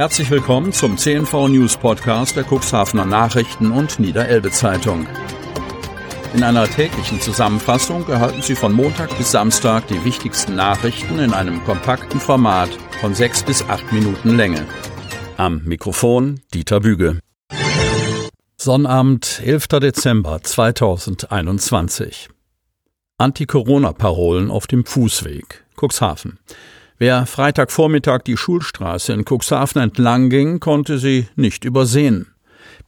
[0.00, 5.06] Herzlich willkommen zum CNV News Podcast der Cuxhavener Nachrichten und Niederelbe Zeitung.
[6.32, 11.62] In einer täglichen Zusammenfassung erhalten Sie von Montag bis Samstag die wichtigsten Nachrichten in einem
[11.64, 12.70] kompakten Format
[13.02, 14.66] von sechs bis acht Minuten Länge.
[15.36, 17.18] Am Mikrofon Dieter Büge.
[18.56, 19.68] Sonnabend, 11.
[19.68, 22.30] Dezember 2021.
[23.18, 25.66] Anti-Corona-Parolen auf dem Fußweg.
[25.78, 26.38] Cuxhaven.
[27.02, 32.26] Wer Freitagvormittag die Schulstraße in Cuxhaven entlang ging, konnte sie nicht übersehen.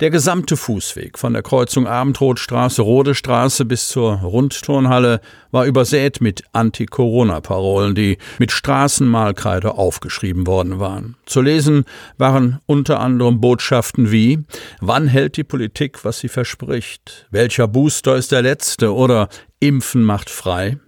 [0.01, 7.95] Der gesamte Fußweg von der Kreuzung Abendrotstraße, Rodestraße bis zur Rundturnhalle war übersät mit Anti-Corona-Parolen,
[7.95, 11.17] die mit Straßenmalkreide aufgeschrieben worden waren.
[11.25, 11.87] Zu lesen
[12.19, 14.45] waren unter anderem Botschaften wie
[14.83, 17.29] Wann hält die Politik, was sie verspricht?
[17.31, 18.95] Welcher Booster ist der letzte?
[18.95, 20.79] Oder Impfen macht frei?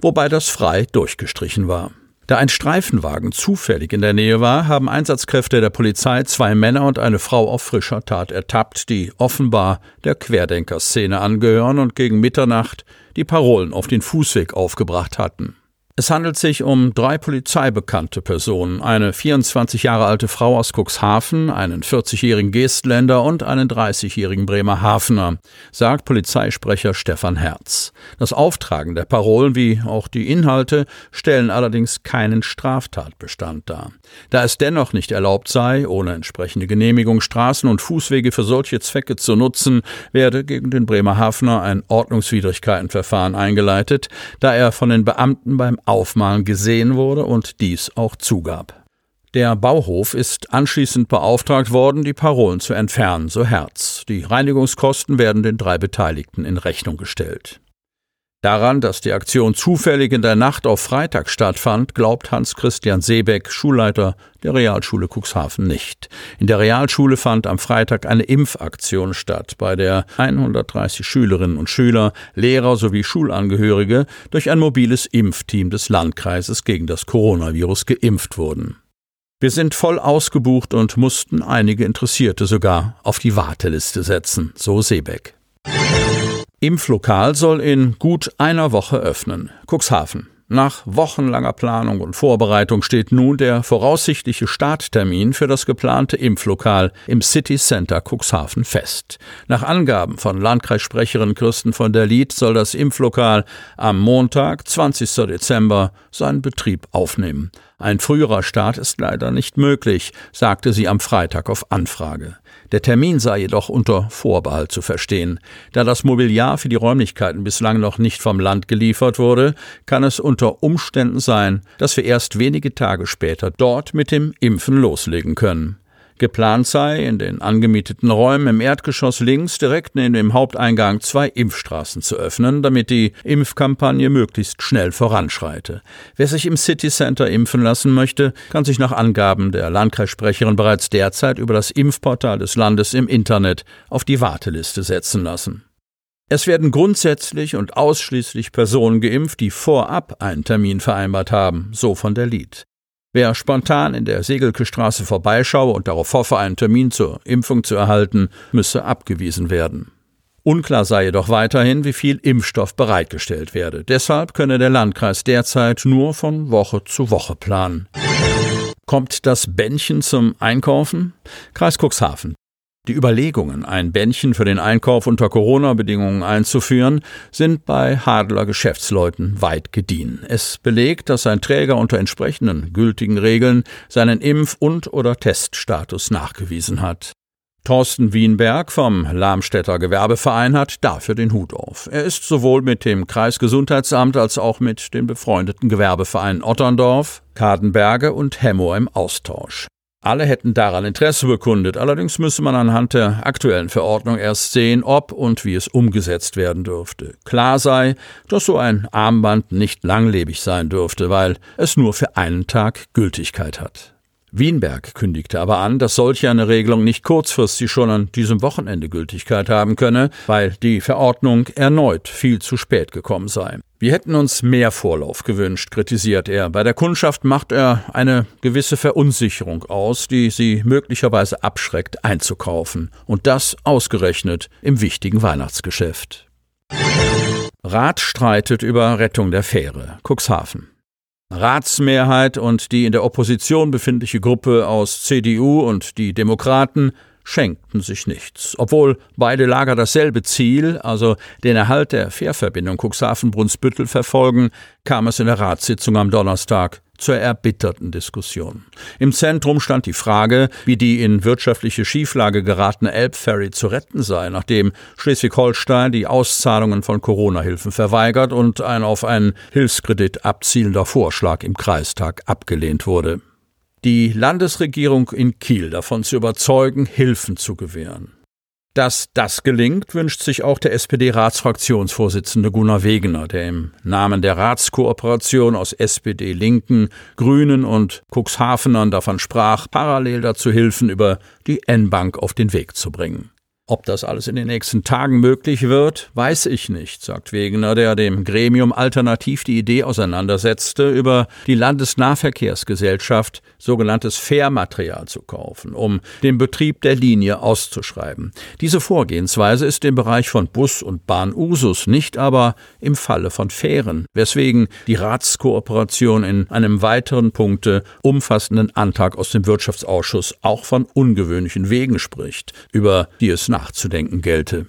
[0.00, 1.92] Wobei das frei durchgestrichen war.
[2.28, 6.98] Da ein Streifenwagen zufällig in der Nähe war, haben Einsatzkräfte der Polizei zwei Männer und
[6.98, 12.84] eine Frau auf frischer Tat ertappt, die offenbar der Querdenkerszene angehören und gegen Mitternacht
[13.16, 15.56] die Parolen auf den Fußweg aufgebracht hatten.
[15.94, 21.82] Es handelt sich um drei polizeibekannte Personen, eine 24 Jahre alte Frau aus Cuxhaven, einen
[21.82, 25.36] 40-jährigen Geestländer und einen 30-jährigen Bremerhavener,
[25.70, 27.92] sagt Polizeisprecher Stefan Herz.
[28.18, 33.92] Das Auftragen der Parolen wie auch die Inhalte stellen allerdings keinen Straftatbestand dar.
[34.30, 39.16] Da es dennoch nicht erlaubt sei, ohne entsprechende Genehmigung Straßen und Fußwege für solche Zwecke
[39.16, 39.82] zu nutzen,
[40.12, 44.08] werde gegen den Bremerhavener ein Ordnungswidrigkeitenverfahren eingeleitet,
[44.40, 48.82] da er von den Beamten beim Aufmalen gesehen wurde und dies auch zugab.
[49.34, 54.04] Der Bauhof ist anschließend beauftragt worden, die Parolen zu entfernen, so Herz.
[54.06, 57.60] Die Reinigungskosten werden den drei Beteiligten in Rechnung gestellt.
[58.42, 64.16] Daran, dass die Aktion zufällig in der Nacht auf Freitag stattfand, glaubt Hans-Christian Seebeck, Schulleiter
[64.42, 66.08] der Realschule Cuxhaven nicht.
[66.40, 72.12] In der Realschule fand am Freitag eine Impfaktion statt, bei der 130 Schülerinnen und Schüler,
[72.34, 78.76] Lehrer sowie Schulangehörige durch ein mobiles Impfteam des Landkreises gegen das Coronavirus geimpft wurden.
[79.38, 85.34] Wir sind voll ausgebucht und mussten einige Interessierte sogar auf die Warteliste setzen, so Seebeck.
[86.62, 89.50] Impflokal soll in gut einer Woche öffnen.
[89.66, 90.28] Cuxhaven.
[90.46, 97.20] Nach wochenlanger Planung und Vorbereitung steht nun der voraussichtliche Starttermin für das geplante Impflokal im
[97.20, 99.18] City Center Cuxhaven fest.
[99.48, 103.44] Nach Angaben von Landkreissprecherin Kirsten von der Lied soll das Impflokal
[103.76, 105.12] am Montag, 20.
[105.26, 107.50] Dezember, seinen Betrieb aufnehmen.
[107.82, 112.36] Ein früherer Start ist leider nicht möglich, sagte sie am Freitag auf Anfrage.
[112.70, 115.40] Der Termin sei jedoch unter Vorbehalt zu verstehen.
[115.72, 120.20] Da das Mobiliar für die Räumlichkeiten bislang noch nicht vom Land geliefert wurde, kann es
[120.20, 125.81] unter Umständen sein, dass wir erst wenige Tage später dort mit dem Impfen loslegen können.
[126.18, 132.02] Geplant sei, in den angemieteten Räumen im Erdgeschoss links direkt neben dem Haupteingang zwei Impfstraßen
[132.02, 135.82] zu öffnen, damit die Impfkampagne möglichst schnell voranschreite.
[136.16, 140.90] Wer sich im City Center impfen lassen möchte, kann sich nach Angaben der Landkreissprecherin bereits
[140.90, 145.64] derzeit über das Impfportal des Landes im Internet auf die Warteliste setzen lassen.
[146.28, 152.14] Es werden grundsätzlich und ausschließlich Personen geimpft, die vorab einen Termin vereinbart haben, so von
[152.14, 152.64] der Lied.
[153.14, 158.30] Wer spontan in der Segelkestraße vorbeischaue und darauf hoffe, einen Termin zur Impfung zu erhalten,
[158.52, 159.90] müsse abgewiesen werden.
[160.44, 163.84] Unklar sei jedoch weiterhin, wie viel Impfstoff bereitgestellt werde.
[163.84, 167.86] Deshalb könne der Landkreis derzeit nur von Woche zu Woche planen.
[168.86, 171.12] Kommt das Bändchen zum Einkaufen?
[171.54, 172.34] Kreis Cuxhaven.
[172.88, 179.70] Die Überlegungen, ein Bändchen für den Einkauf unter Corona-Bedingungen einzuführen, sind bei Hadler Geschäftsleuten weit
[179.70, 180.24] gediehen.
[180.26, 186.82] Es belegt, dass ein Träger unter entsprechenden gültigen Regeln seinen Impf- und oder Teststatus nachgewiesen
[186.82, 187.12] hat.
[187.62, 191.88] Thorsten Wienberg vom Lamstädter Gewerbeverein hat dafür den Hut auf.
[191.92, 198.42] Er ist sowohl mit dem Kreisgesundheitsamt als auch mit den befreundeten Gewerbevereinen Otterndorf, Kadenberge und
[198.42, 199.68] Hemmo im Austausch.
[200.04, 205.12] Alle hätten daran Interesse bekundet, allerdings müsse man anhand der aktuellen Verordnung erst sehen, ob
[205.12, 207.14] und wie es umgesetzt werden dürfte.
[207.24, 207.94] Klar sei,
[208.26, 213.60] dass so ein Armband nicht langlebig sein dürfte, weil es nur für einen Tag Gültigkeit
[213.60, 213.91] hat.
[214.34, 219.50] Wienberg kündigte aber an, dass solch eine Regelung nicht kurzfristig schon an diesem Wochenende Gültigkeit
[219.50, 223.58] haben könne, weil die Verordnung erneut viel zu spät gekommen sei.
[223.78, 226.48] Wir hätten uns mehr Vorlauf gewünscht, kritisiert er.
[226.48, 232.90] Bei der Kundschaft macht er eine gewisse Verunsicherung aus, die sie möglicherweise abschreckt, einzukaufen.
[233.04, 236.26] Und das ausgerechnet im wichtigen Weihnachtsgeschäft.
[237.64, 239.98] Rat streitet über Rettung der Fähre.
[240.08, 240.71] Cuxhaven.
[241.32, 246.92] Ratsmehrheit und die in der Opposition befindliche Gruppe aus CDU und die Demokraten
[247.24, 248.54] schenkten sich nichts.
[248.58, 254.50] Obwohl beide Lager dasselbe Ziel, also den Erhalt der Fährverbindung Cuxhaven-Brunsbüttel verfolgen,
[254.84, 258.64] kam es in der Ratssitzung am Donnerstag zur erbitterten Diskussion.
[258.98, 264.28] Im Zentrum stand die Frage, wie die in wirtschaftliche Schieflage geratene Elbferry zu retten sei,
[264.30, 271.54] nachdem Schleswig-Holstein die Auszahlungen von Corona-Hilfen verweigert und ein auf einen Hilfskredit abzielender Vorschlag im
[271.54, 273.20] Kreistag abgelehnt wurde
[273.84, 278.12] die Landesregierung in Kiel davon zu überzeugen, Hilfen zu gewähren.
[278.74, 285.54] Dass das gelingt, wünscht sich auch der SPD-Ratsfraktionsvorsitzende Gunnar Wegener, der im Namen der Ratskooperation
[285.56, 292.32] aus SPD, Linken, Grünen und Cuxhavenern davon sprach, parallel dazu Hilfen über die N-Bank auf
[292.32, 293.30] den Weg zu bringen.
[293.72, 297.96] Ob das alles in den nächsten Tagen möglich wird, weiß ich nicht, sagt Wegener, der
[297.96, 306.36] dem Gremium alternativ die Idee auseinandersetzte, über die Landesnahverkehrsgesellschaft sogenanntes Fährmaterial zu kaufen, um den
[306.36, 308.32] Betrieb der Linie auszuschreiben.
[308.60, 313.48] Diese Vorgehensweise ist im Bereich von Bus und Bahn Usus, nicht aber im Falle von
[313.48, 320.84] Fähren, weswegen die Ratskooperation in einem weiteren Punkte umfassenden Antrag aus dem Wirtschaftsausschuss auch von
[320.92, 324.66] ungewöhnlichen Wegen spricht, über die es nach nachzudenken gelte.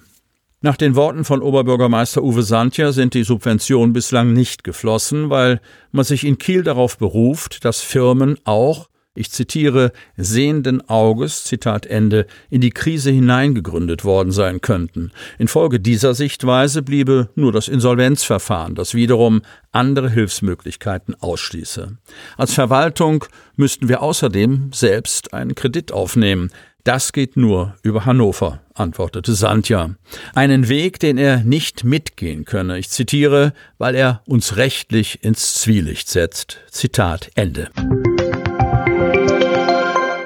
[0.60, 5.60] Nach den Worten von Oberbürgermeister Uwe Santja sind die Subventionen bislang nicht geflossen, weil
[5.92, 12.26] man sich in Kiel darauf beruft, dass Firmen auch, ich zitiere, sehenden Auges, Zitat Ende,
[12.50, 15.12] in die Krise hineingegründet worden sein könnten.
[15.38, 21.98] Infolge dieser Sichtweise bliebe nur das Insolvenzverfahren, das wiederum andere Hilfsmöglichkeiten ausschließe.
[22.38, 23.26] Als Verwaltung
[23.56, 26.50] müssten wir außerdem selbst einen Kredit aufnehmen.
[26.84, 29.94] Das geht nur über Hannover, antwortete Sandja.
[30.34, 32.78] Einen Weg, den er nicht mitgehen könne.
[32.78, 36.58] Ich zitiere, weil er uns rechtlich ins Zwielicht setzt.
[36.70, 37.70] Zitat Ende.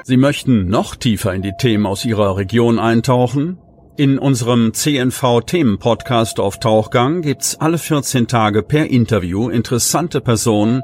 [0.03, 3.57] Sie möchten noch tiefer in die Themen aus Ihrer Region eintauchen?
[3.95, 10.83] In unserem CNV-Themen-Podcast auf Tauchgang gibt's alle 14 Tage per Interview interessante Personen,